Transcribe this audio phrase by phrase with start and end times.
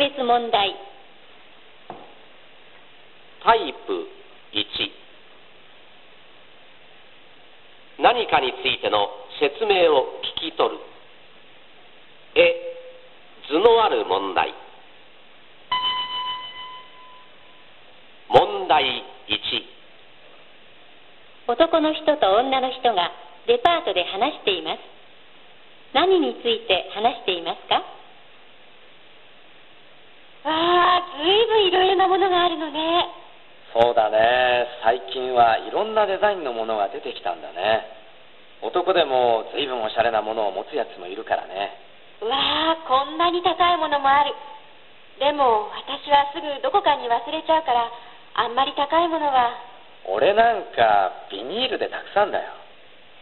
[0.00, 0.74] 別問題。
[3.44, 4.08] タイプ
[4.56, 4.64] 1
[8.02, 9.08] 何かについての
[9.38, 10.06] 説明を
[10.40, 10.80] 聞き取る。
[12.34, 12.56] え。
[13.52, 14.54] 図のある問題。
[18.30, 19.42] 問題1
[21.46, 23.12] 男の人と女の人が
[23.46, 24.78] デパートで話しています。
[25.92, 27.84] 何について話していますか
[30.42, 33.12] ああ、ずいぶんいろいろなものがあるのね。
[33.76, 37.86] そうだね最近はいろんなデザインのものが出てきたんだね
[38.66, 41.70] 男でも随分おしゃれなものを持つやつもいるからね
[42.20, 44.34] うわあ、こんなに高いものもある。
[45.16, 47.88] でも、私はすぐどこかに忘れちゃうから、
[48.34, 49.56] あんまり高いものは。
[50.04, 52.52] 俺なんかビニールでたくさんだよ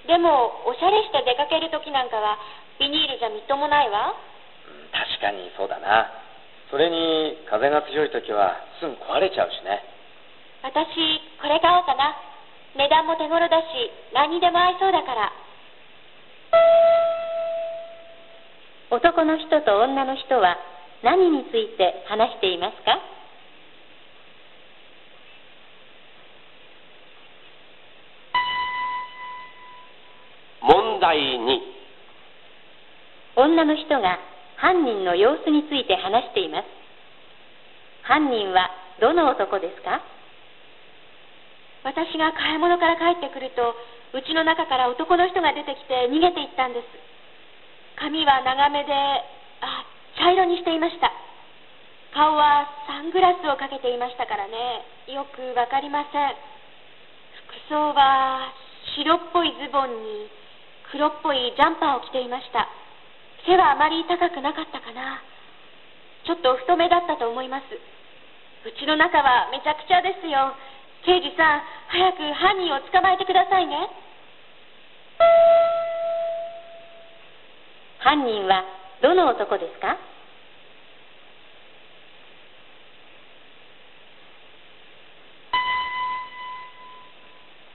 [0.07, 2.39] でも、おしゃれして出かけるときなんかは、
[2.81, 4.19] ビニールじゃみっともないわ。
[4.67, 6.11] うん確かにそうだな
[6.71, 9.83] それに風が強い時はすぐ壊れちゃうしね
[10.63, 10.85] 私、
[11.41, 12.17] これ買おうかな。
[12.77, 13.65] 値段も手頃だし、
[14.13, 15.33] 何にでも合いそうだから。
[18.91, 20.57] 男の人と女の人は
[21.03, 22.99] 何について話していますか？
[30.61, 31.61] 問題2
[33.37, 34.19] 女の人が
[34.61, 36.67] 犯人の様子について話しています
[38.03, 38.71] 犯人は
[39.01, 40.03] どの男ですか？
[41.85, 43.75] 私が買い物から帰ってくると、
[44.13, 46.87] うちの中から男の人が出てきて逃げていったんです。
[47.97, 48.93] 髪は長めで、
[49.63, 49.87] あ、
[50.19, 51.13] 茶色にしていました。
[52.13, 54.83] 顔はサングラスをかけていましたからね、
[55.15, 56.35] よくわかりません。
[57.47, 58.53] 服装は
[58.97, 60.27] 白っぽいズボンに
[60.91, 62.67] 黒っぽいジャンパーを着ていました。
[63.49, 65.25] 背はあまり高くなかったかな。
[66.27, 67.65] ちょっと太めだったと思います。
[68.69, 70.53] うちの中はめちゃくちゃですよ。
[71.07, 73.89] 刑事さん、早く犯人を捕まえてくださいね。
[78.01, 78.65] 犯人は
[79.01, 79.97] どの男ですか？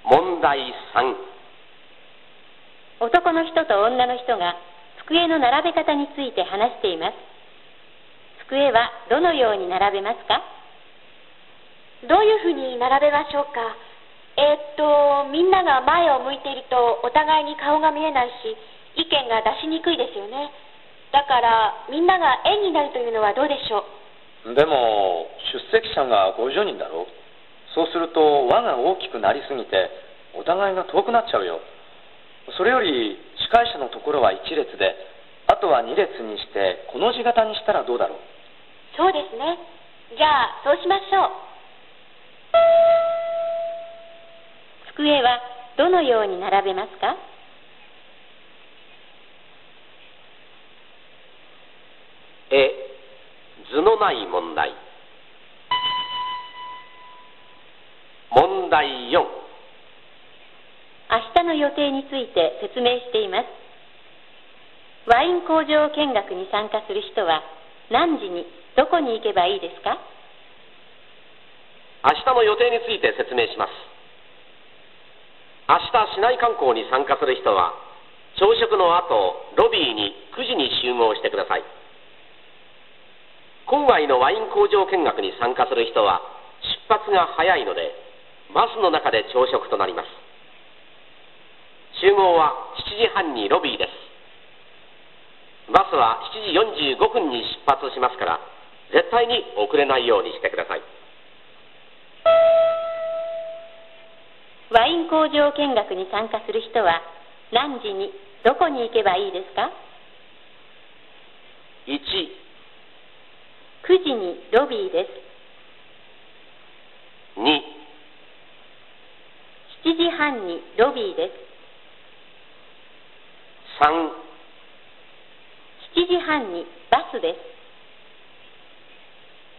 [0.06, 0.60] 問題
[0.94, 1.16] 3
[3.00, 4.56] 男の人と女の人が
[5.08, 7.14] 机の並べ方について話しています
[8.48, 10.42] 机はどのように並べますか？
[12.08, 13.62] どういうふうに並べましょうか？
[14.36, 18.58] えーっと、みんなが前を向いているとお互いに顔が見えないし、
[19.00, 20.50] 意見が出しにくいですよね。
[21.14, 23.86] だから、みんなが円になるというのはどうでしょ
[24.50, 24.56] う？
[24.56, 27.08] でも出席者が50人だろ
[27.74, 29.90] そうすると輪が大きくなりすぎて
[30.36, 31.60] お互いが遠くなっちゃうよ
[32.52, 34.96] それより司会者のところは1列で
[35.48, 38.18] あとは2列にしてこの字型にしたらどうだろう？
[38.96, 39.58] そうですね。
[40.16, 41.32] じゃあ、そうしましょう。
[44.94, 45.42] 机は
[45.78, 47.16] どのように並べますか？
[52.52, 52.70] え
[53.74, 54.76] 図のない問題
[58.30, 59.43] 問題4
[61.14, 63.46] 明日の予定について説明しています。
[65.06, 67.46] ワイン工場見学に参加する人は
[67.94, 70.02] 何時にどこに行けばいいですか？
[72.02, 73.78] 明日の予定について説明します。
[75.70, 77.78] 明日市内観光に参加する人は
[78.42, 81.64] 朝食の後ロビーに9時に集合してください。
[83.70, 86.26] 郊外のワイン工場見学に参加する人は
[86.90, 87.94] 出発が早いので
[88.50, 90.23] バスの中で朝食となります。
[92.04, 93.92] 集合は7時半にロビーです。
[95.72, 96.60] バスは7時
[97.00, 98.42] 45分に出発しますから
[98.92, 100.82] 絶対に遅れないようにしてください。
[104.76, 107.00] ワイン工場見学に参加する人は
[107.54, 108.12] 何時に
[108.44, 109.72] どこに行けばいいですか
[111.88, 112.02] ？1
[113.88, 115.10] 9時にロビーです。
[117.40, 117.48] 2
[119.88, 121.53] 7時半にロビーです。
[121.53, 121.53] 3
[123.84, 124.12] 7
[126.08, 127.36] 時半にバスで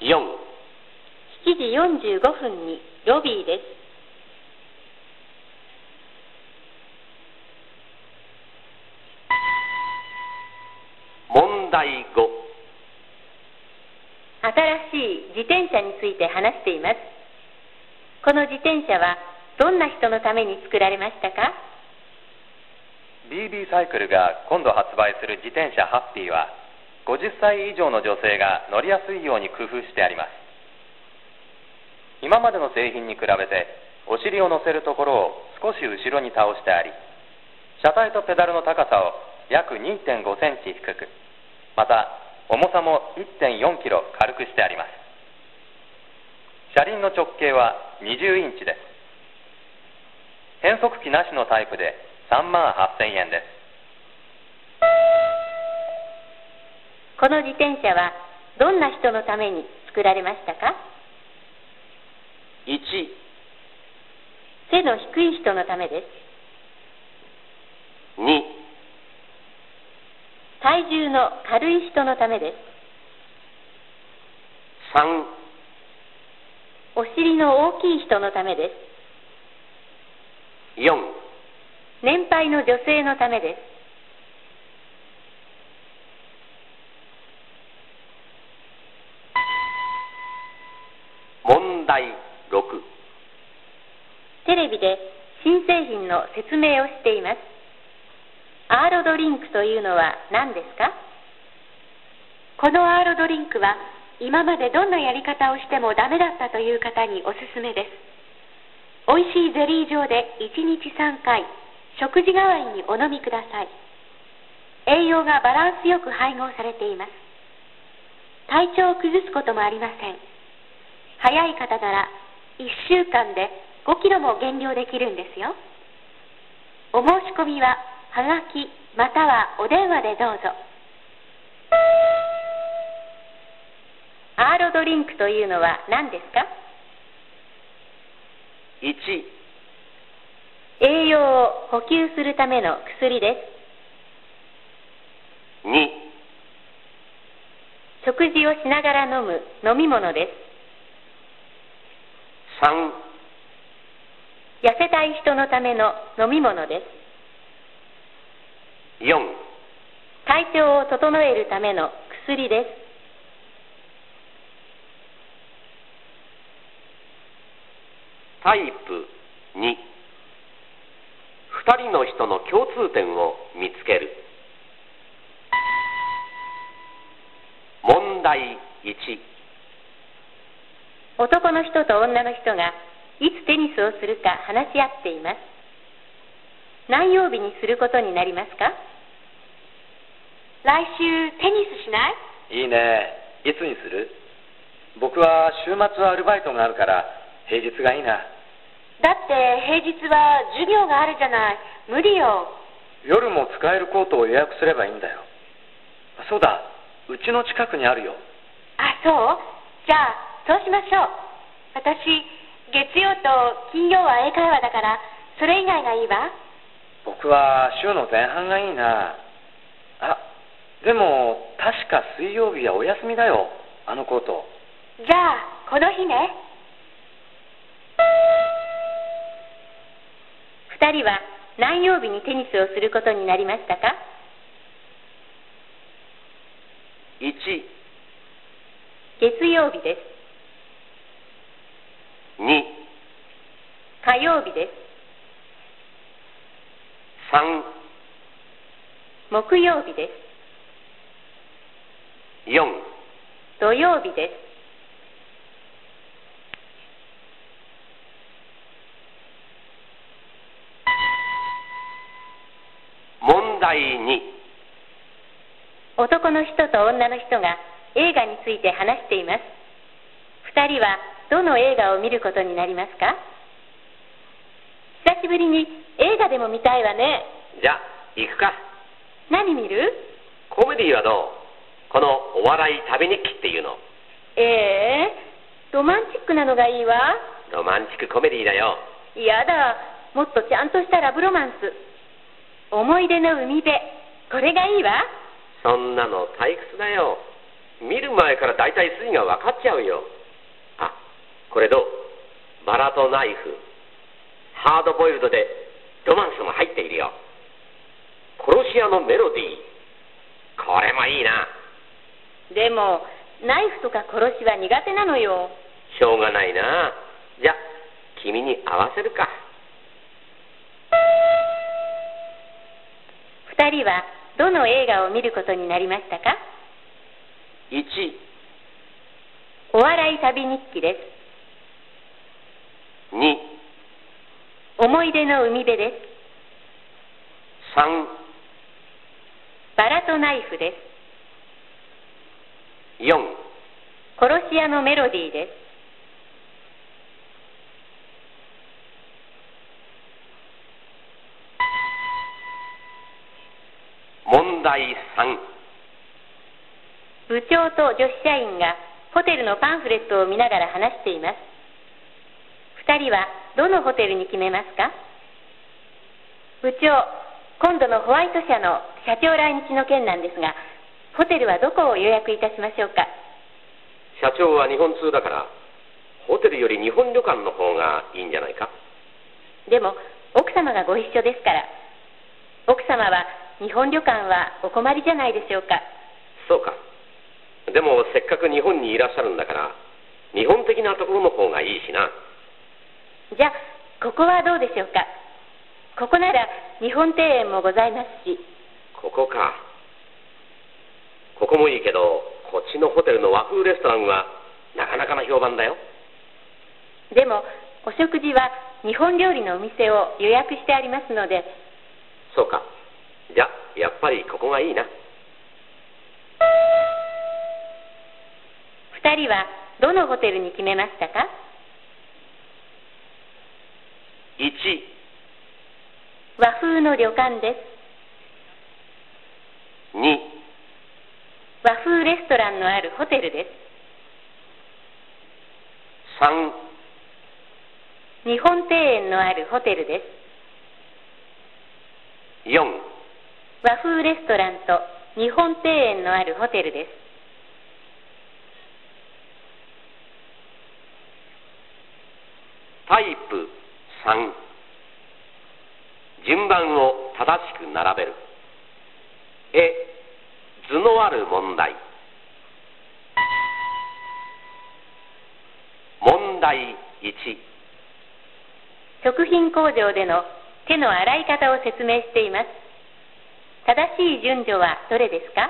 [0.00, 0.05] す。
[0.05, 0.17] 4
[1.44, 1.65] 7時
[2.17, 3.65] 45分にロビーです。
[11.29, 12.15] 問題5
[14.41, 16.97] 新しい自転車について話しています。
[18.25, 19.19] この自転車は
[19.59, 21.53] どんな人のために作られましたか？
[23.31, 26.49] BB サイクルが今度発売する自転車ハッピーは
[27.06, 30.29] 50歳以上の女性が乗りやすいように工夫してあります。
[32.21, 33.67] 今までの製品に比べて
[34.06, 36.91] お尻を乗せるところを少し後ろに倒してあり
[37.82, 39.12] 車体とペダルの高さを
[39.49, 41.09] 約2 5センチ低く
[41.76, 42.09] また
[42.49, 44.88] 重さも1 4キロ軽くしてあります。
[46.76, 48.81] 車輪の直径は20インチです。
[50.61, 51.94] 変速機なしのタイプで
[52.31, 53.44] 3万8000円です。
[57.21, 58.12] この自転車は
[58.59, 60.75] どんな人のために作られましたか
[62.67, 62.79] ？1
[64.71, 66.03] 背の低い人のためで
[68.17, 68.21] す。
[68.21, 68.43] 2
[70.62, 72.56] 体重の軽い人のためです。
[74.97, 75.25] 3
[76.97, 78.71] お尻の大きい人のためで
[80.76, 80.81] す。
[80.81, 81.24] 4
[82.05, 83.56] 年配の女性のためです。
[91.49, 92.03] 問題
[92.53, 92.61] 6
[94.45, 94.99] テレビで
[95.45, 97.39] 新製品の説明をしています。
[98.69, 100.93] アーロドリンクというのは何ですか？
[102.61, 103.77] このアーロドリンクは
[104.21, 107.89] 今までどんなやり方をしてもダメだったという方におすすめです。
[109.09, 111.45] 美味しいゼリー状で1日3回
[112.00, 113.69] 食事代わりにお飲みください。
[114.87, 117.11] 栄養がバランスよく配合されています。
[118.49, 120.17] 体調を崩すこともありません。
[121.19, 122.08] 早い方なら
[122.58, 123.49] 1週間で
[123.87, 125.55] 5キロも減量できるんですよ。
[126.93, 127.79] お申し込みは
[128.11, 130.52] はがきまたはお電話でどうぞ。
[134.37, 136.47] アーロドリンクというのは何ですか
[138.82, 138.94] ？1
[140.81, 143.37] 栄養を補給するための薬で
[145.65, 145.69] す。
[145.69, 146.05] 2
[148.05, 150.29] 食事をしながら飲む飲み物で
[152.61, 152.65] す。
[152.65, 152.91] 3
[154.62, 156.81] 痩せたい人のための飲み物で
[159.00, 159.05] す。
[159.05, 159.15] 4
[160.26, 161.91] 体調を整えるための
[162.26, 162.85] 薬です。
[168.43, 169.06] タイプ
[169.59, 169.94] 2 2
[171.64, 174.11] 人の人の共通点を見つける。
[177.82, 178.94] 問題1
[181.19, 182.72] 男の人と女の人が
[183.20, 185.37] いつテニスをするか話し合っています。
[186.88, 188.72] 何曜日にすることになりますか？
[190.64, 192.08] 来週テニスしな
[192.50, 192.61] い？
[192.61, 193.12] いいね。
[193.44, 194.11] いつにする？
[195.00, 197.05] 僕は週末はアルバイトがあるから
[197.49, 198.20] 平日がいいな
[199.05, 199.37] だって
[199.69, 201.59] 平日は授業があるじゃない。
[201.93, 202.49] 無理よ。
[203.05, 205.21] 夜も使えるコートを予約すればいいんだよ。
[206.31, 206.65] そうだ。
[207.12, 208.17] うちの近くにあるよ。
[208.81, 209.39] あそう？
[209.85, 210.17] じゃあ
[210.49, 211.09] そうしましょう。
[211.77, 212.25] 私
[212.73, 213.29] 月曜と
[213.77, 214.99] 金曜は英会話だから
[215.39, 216.33] それ以外がいいわ。
[217.05, 219.17] 僕は週の前半がいいな。
[220.00, 220.17] あ
[220.83, 223.53] でも確か水曜日はお休みだよ。
[223.85, 224.49] あのコート。
[224.97, 226.33] じゃあこの日ね
[230.91, 231.21] 人は
[231.59, 233.95] 何曜日にテニスをすることになりましたか
[237.21, 237.33] ？1
[239.21, 239.97] 月曜日で
[242.38, 242.43] す。
[242.43, 242.62] 2
[244.05, 244.73] 火曜日です。
[247.33, 247.62] 3
[249.31, 250.25] 木曜日です。
[252.47, 252.61] 4
[253.59, 254.44] 土曜日です
[263.64, 264.21] 題2
[265.97, 267.56] 男の人と女の人が
[267.97, 269.40] 映画について話しています。
[270.52, 270.99] 2人は
[271.30, 273.16] どの映画を見ることになりますか？
[275.09, 275.64] 久しぶりに
[275.97, 277.25] 映画でも見たいわね。
[277.62, 277.80] じゃあ
[278.16, 278.52] 行くか。
[279.30, 279.94] 何見る？
[280.50, 281.33] コメディはど
[281.88, 281.88] う？
[281.88, 283.78] このお笑い旅日記っていうの。
[284.37, 287.00] ええロマンチックなのがいいわ。
[287.50, 288.76] ロマンチックコメディだよ。
[289.16, 289.78] やだ。
[290.12, 291.94] もっとちゃんとしたラブロマンス
[292.75, 293.78] 思い出の海辺。
[294.31, 295.04] これがいいわ。
[295.62, 297.19] そんなの退屈だよ。
[297.81, 300.02] 見る前から大体筋が分かっちゃうよ。
[300.78, 300.90] あ
[301.50, 302.66] これどう？
[302.66, 303.57] バラとナイフ。
[304.54, 305.47] ハードボイルドで
[306.07, 307.12] ロマンスも入っているよ。
[308.43, 310.66] 殺し屋のメロディー。
[310.66, 311.47] これもいいな。
[312.54, 313.07] でも
[313.47, 315.50] ナイフとか殺しは苦手なのよ。
[315.99, 316.93] しょうがないな。
[317.40, 317.54] じゃ
[318.23, 319.28] 君に合わせるか
[323.58, 324.04] 2人は
[324.38, 326.37] どの映画を見ることになりましたか
[327.70, 327.84] ？1
[329.73, 330.94] お笑い旅日記で
[333.12, 333.16] す。
[333.16, 333.37] 2
[334.78, 337.78] 思い出の海辺です。
[337.78, 338.06] 3
[339.76, 340.94] バラとナイフです。
[343.02, 343.11] 4
[344.18, 345.63] 殺し屋のメロディーです
[354.75, 355.38] 問題3
[357.28, 358.75] 部長と女子社員が
[359.14, 361.38] ホテルのパンフレットを見ながら話しています。
[362.85, 363.25] 2人は
[363.57, 364.90] どのホテルに決めますか？
[366.61, 366.90] 部長
[367.62, 370.52] 今度のホワイト社の社長来日の件なんですが
[371.16, 373.07] ホテルはどこを予約いたしましょうか？
[374.21, 375.47] 社長は日本通だから
[376.26, 378.69] ホテルより日本旅館の方がいいんじゃないか？
[379.71, 379.95] でも
[380.35, 381.62] 奥様がご一緒ですから。
[382.66, 383.25] 奥様は
[383.61, 385.80] 日本旅館はお困りじゃないでしょうか。
[386.49, 386.75] そうか。
[387.73, 389.73] でもせっかく日本にいらっしゃるんだから
[390.34, 392.11] 日本的なところの方がいいしな。
[393.37, 393.52] じゃあ
[394.02, 395.06] ここはどうでしょうか。
[395.96, 396.46] ここなら
[396.80, 398.38] 日本庭園もございますし。
[399.00, 399.54] ここか。
[401.38, 404.26] ここもいいけどこっちのホテルの和風レストランは
[404.76, 405.76] なかなかな評判だよ。
[407.14, 407.44] でも
[407.87, 408.50] お食事は
[408.82, 411.44] 日本料理のお店を予約してありますので。
[412.34, 412.62] そうか
[413.33, 414.85] じゃやっぱりここがいいな。
[419.02, 419.47] 2人は
[419.81, 421.28] どのホテルに決めましたか
[424.38, 424.50] ？1
[426.38, 427.54] 和風の旅館で
[429.95, 429.97] す。
[429.97, 430.19] 2
[431.62, 433.50] 和風レストランのあるホテルです。
[436.21, 436.52] 3
[438.25, 440.00] 日本庭園のあるホテルで
[442.45, 442.49] す。
[442.49, 442.94] 4
[443.64, 444.78] 和風レストランと
[445.16, 446.90] 日本庭園のあるホテルです。
[452.87, 453.49] タイプ
[454.04, 454.44] 3
[456.26, 458.12] 順番を正しく並べる。
[459.54, 459.73] え。
[460.68, 461.75] 図のある問題。
[466.02, 467.12] 問題1
[469.04, 470.23] 食品工場での
[470.68, 472.63] 手の洗い方を説明しています
[473.66, 475.49] 正しい順序はどれですか？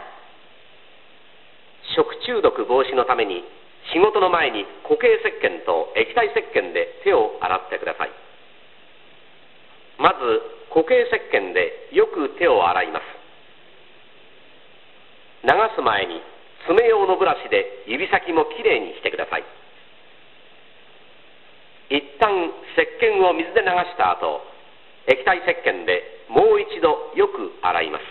[1.99, 3.43] 食中毒防止のために
[3.93, 8.11] 仕事の前に固形石鹸と液体石鹸で手を洗ってください。
[9.99, 10.19] まず
[10.71, 13.05] 固形石鹸でよく手を洗います。
[15.45, 16.23] 流す前に
[16.67, 19.45] 爪用のブラシで指先もきれいにしてください。
[21.91, 22.31] 一旦
[22.79, 24.41] 石鹸を水で流した後
[25.07, 28.03] 液体石鹸でもう一度よく洗います。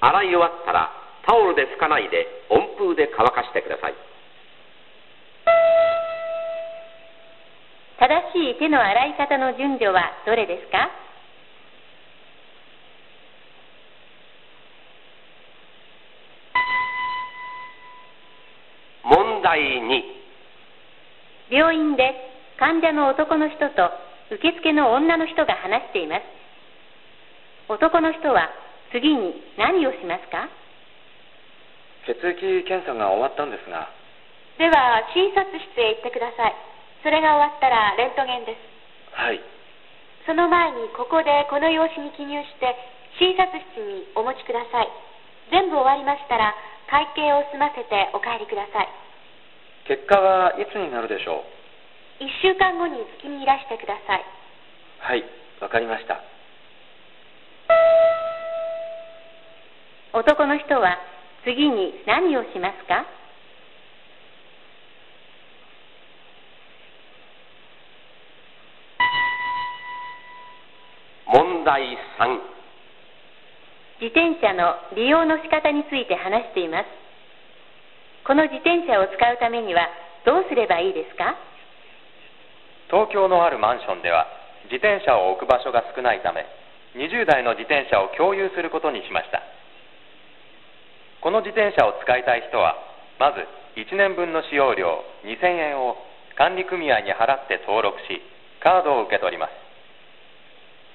[0.00, 0.90] 洗い終わったら
[1.26, 3.94] タオルで拭かないで温風で乾かしてください。
[7.98, 10.88] 正しい手の洗い方の順序はどれですか？
[19.04, 20.02] 問題2
[21.50, 22.14] 病院で
[22.58, 23.90] 患者の男の人と
[24.30, 26.22] 受付の女の人が話しています。
[27.68, 28.50] 男の人は
[28.92, 30.48] 次に何をしますか？
[32.06, 33.90] 血液検査が終わったんですが。
[34.58, 36.54] では診察室へ行ってください。
[37.02, 38.58] それが終わったらレントゲンです。
[39.14, 39.40] はい。
[40.26, 42.74] その前にここでこの用紙に記入して
[43.18, 44.88] 診察室にお持ちください。
[45.50, 46.54] 全部終わりましたら
[46.86, 48.88] 会計を済ませてお帰りください。
[49.88, 51.59] 結果はいつになるでしょう？
[52.20, 54.24] 1週間後に月にいらしてください。
[55.00, 55.24] はい
[55.58, 56.20] わかりました。
[60.12, 60.98] 男の人は
[61.44, 63.06] 次に何をしますか？
[71.32, 72.38] 問題3
[74.02, 76.86] 自転車の利用の仕方について話しています。
[78.26, 79.88] この自転車を使うためには
[80.26, 81.34] どうすればいいですか？
[82.90, 84.26] 東京のあるマンションでは
[84.66, 86.44] 自転車を置く場所が少ないため
[86.98, 89.42] 20台の自転車を共有することにしました。
[91.22, 92.74] この自転車を使いたい人は
[93.18, 93.46] まず
[93.78, 95.94] 1年分の使用料2000円を
[96.34, 98.18] 管理組合に払って登録し
[98.58, 99.52] カードを受け取ります。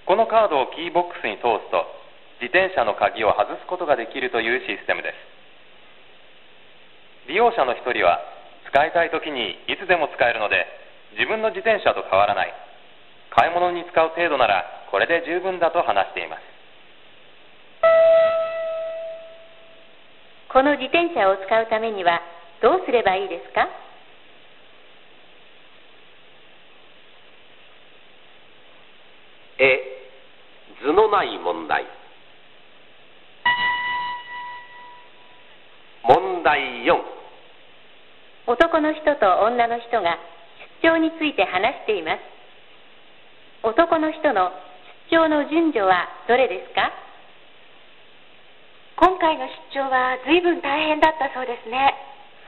[0.06, 1.88] このカードをキーボックスに通すと
[2.44, 5.16] 自転車の鍵を外すことができるというシステムで
[7.26, 7.32] す。
[7.32, 8.20] 利用者の一人は
[8.68, 10.68] 使いたい時にいつでも使えるので
[11.18, 12.54] 自分の自転車と変わらない。
[13.32, 16.42] 買い物に使う程度ならこれで十分だと話しています。
[20.52, 22.22] この自転車を使うためには
[22.62, 23.68] どうすればいいですか？
[29.60, 29.80] え
[30.84, 31.86] 図のない問題。
[36.04, 36.94] 問題4
[38.48, 40.20] 男の人と女の人が
[40.86, 42.22] 出張について話しています。
[43.66, 44.54] 男の人の
[45.10, 46.94] 出張の順序はどれですか？
[49.02, 51.90] 今回の出張は随分大変だったそうですね。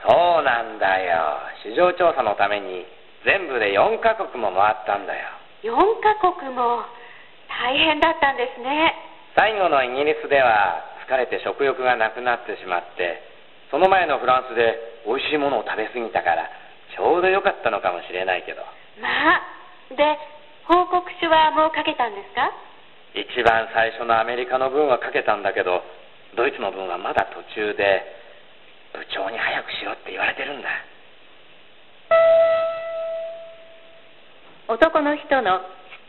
[0.06, 1.50] そうなんだよ。
[1.66, 2.86] 市場調査のために
[3.26, 5.34] 全部で4カ国も回ったんだよ。
[5.66, 6.86] 4カ国も？
[7.50, 8.94] 大変だったんですね。
[9.34, 13.18] 最後のイギリスでは疲れて食欲がなくなってしまって
[13.72, 16.46] その前のフランスで美味しいものを食べ過ぎたから
[16.98, 18.66] ちょうど良かったのかもしれないけど。
[18.98, 19.06] ま
[19.38, 19.42] あ、
[19.94, 20.18] で、
[20.66, 22.50] 報告書はもう書けたんですか？
[23.14, 25.82] 一番最初のアメリカの分はかけたんだけど
[26.36, 28.02] ドイツの分はまだ途中で
[28.92, 30.68] 部長に早くしろって言われてるんだ。
[34.68, 35.62] 男の人の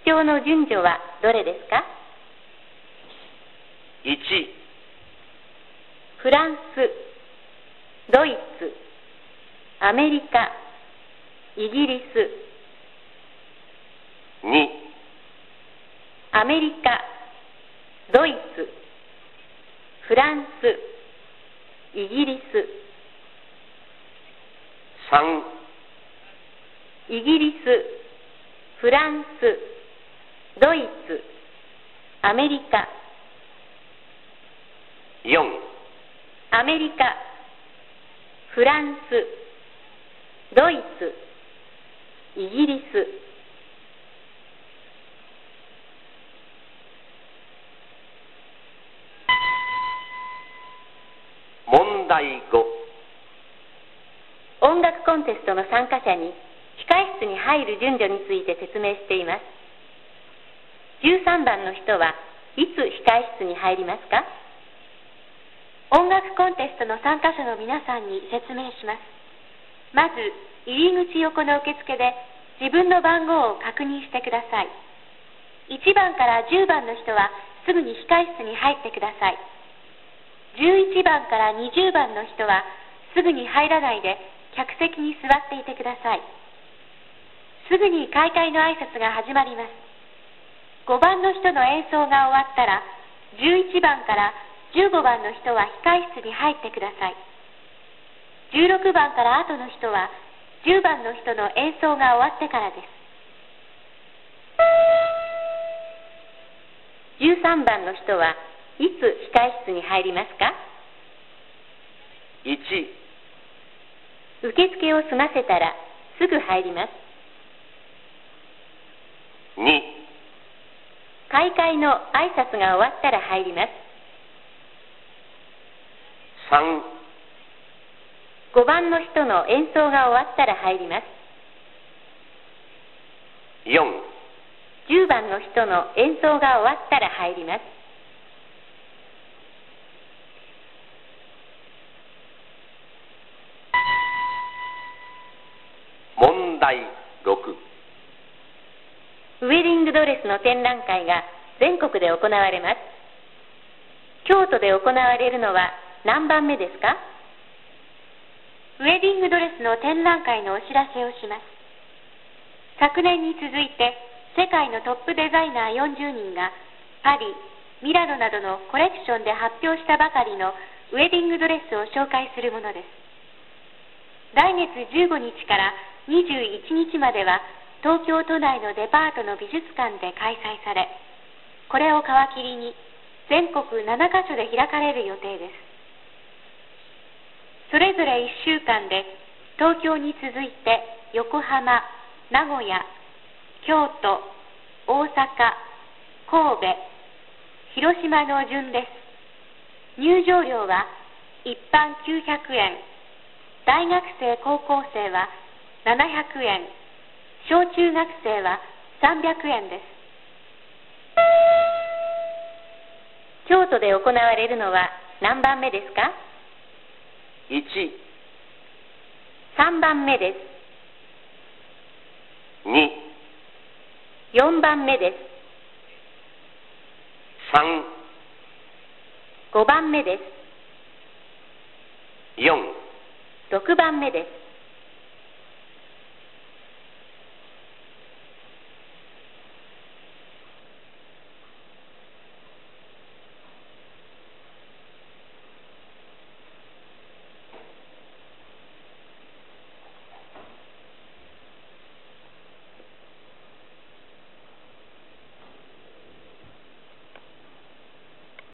[0.05, 1.85] 出張の順序はどれですか
[4.03, 4.17] ？1
[6.17, 6.91] フランス、
[8.11, 8.73] ドイツ、
[9.79, 10.51] アメリカ、
[11.59, 12.19] イギリス、
[14.47, 14.67] 2
[16.31, 17.01] アメリカ、
[18.13, 18.65] ドイツ、
[20.07, 20.45] フラン
[21.93, 22.63] ス、イギリス、
[25.11, 25.43] 3
[27.17, 29.59] イギリス、フランス、
[30.61, 31.21] ドイツ、
[32.21, 32.87] アメリカ、
[35.25, 35.43] 4
[36.51, 37.17] アメリカ、
[38.55, 41.28] フランス、ドイツ、
[42.37, 43.07] イギリス、
[51.67, 52.63] 問題5
[54.61, 56.33] 音楽コンテストの参加者に
[56.87, 59.41] 控室に入る順序について説明しています。
[61.03, 62.15] 13番の人は
[62.55, 64.23] いつ控室に入りますか？
[65.91, 69.18] 音楽コンテストの参加者の皆さんに説明します。
[69.93, 70.15] まず、
[70.65, 72.13] 入り口横の受付で
[72.61, 74.67] 自分の番号を確認してください。
[75.69, 77.29] 1番から10番の人は
[77.65, 79.37] すぐに控室に入ってください。
[80.57, 82.63] 11番から20番の人は
[83.13, 84.17] すぐに入らないで
[84.55, 86.21] 客席に座っていてください。
[87.69, 89.69] すぐに開会の挨拶が始まります。
[90.89, 92.81] 5番の人の演奏が終わったら、
[93.37, 94.33] 11番から
[94.73, 97.28] 15番の人は控室に入ってください。
[98.53, 100.09] 16番から後の人は
[100.65, 102.83] 10番の人の演奏が終わってからです。
[107.23, 108.35] 13番の人は
[108.79, 109.03] いつ
[109.35, 110.53] 控室に入りますか
[112.45, 112.57] ？1
[114.41, 115.75] 受付を済ませたら
[116.17, 116.89] すぐ入ります。
[119.59, 119.81] 2
[121.29, 123.69] 開会の挨拶が終わったら入ります。
[126.49, 126.98] 3
[128.53, 131.03] 5番の人の演奏が終わったら入ります。
[133.65, 133.83] 4
[134.89, 137.61] 10番の人の演奏が終わったら入ります。
[146.17, 146.77] 問題
[147.23, 147.55] 6
[149.41, 151.23] ウェディングドレスの展覧会が
[151.59, 152.77] 全国で行われます。
[154.25, 155.71] 京都で行われるのは
[156.03, 156.97] 何番目ですか？
[158.79, 161.43] ウェディングドレスの展覧会のお知らせをします。
[162.79, 163.91] 昨年に続いて
[164.39, 166.47] 世界のトップデザイナー40人が
[167.03, 167.27] パリ、
[167.83, 170.55] ミラノなどのコレクションで発表したばかりの
[170.95, 172.87] ウェディングドレスを紹介するものです。
[174.31, 175.75] 来月15日から
[176.07, 177.43] 21日までは
[177.83, 180.87] 東京都内のデパートの美術館で開催され、
[181.67, 182.71] これを皮切りに
[183.27, 185.68] 全国7カ所で開かれる予定です。
[187.71, 189.05] それぞれ1週間で
[189.57, 190.81] 東京に続いて
[191.13, 191.83] 横浜、
[192.31, 192.81] 名古屋、
[193.67, 194.21] 京都、
[194.87, 195.09] 大阪、
[196.25, 196.65] 神戸、
[197.75, 198.87] 広島の順で
[199.97, 200.01] す。
[200.01, 200.87] 入場料は
[201.45, 202.77] 一般900円、
[203.65, 205.29] 大学生高校生は
[205.85, 206.65] 700円、
[207.49, 208.59] 小中学生は
[209.01, 209.83] 300円です。
[213.47, 214.89] 京都で行われるのは
[215.21, 216.28] 何番目ですか？
[217.49, 217.61] 1
[219.57, 220.33] 3番目で
[222.63, 222.67] す。
[222.67, 222.89] 2
[224.33, 225.15] 4番目です。
[227.53, 227.83] 3
[229.53, 230.39] 5番目です。
[232.39, 232.55] 4
[233.51, 234.48] 6番目です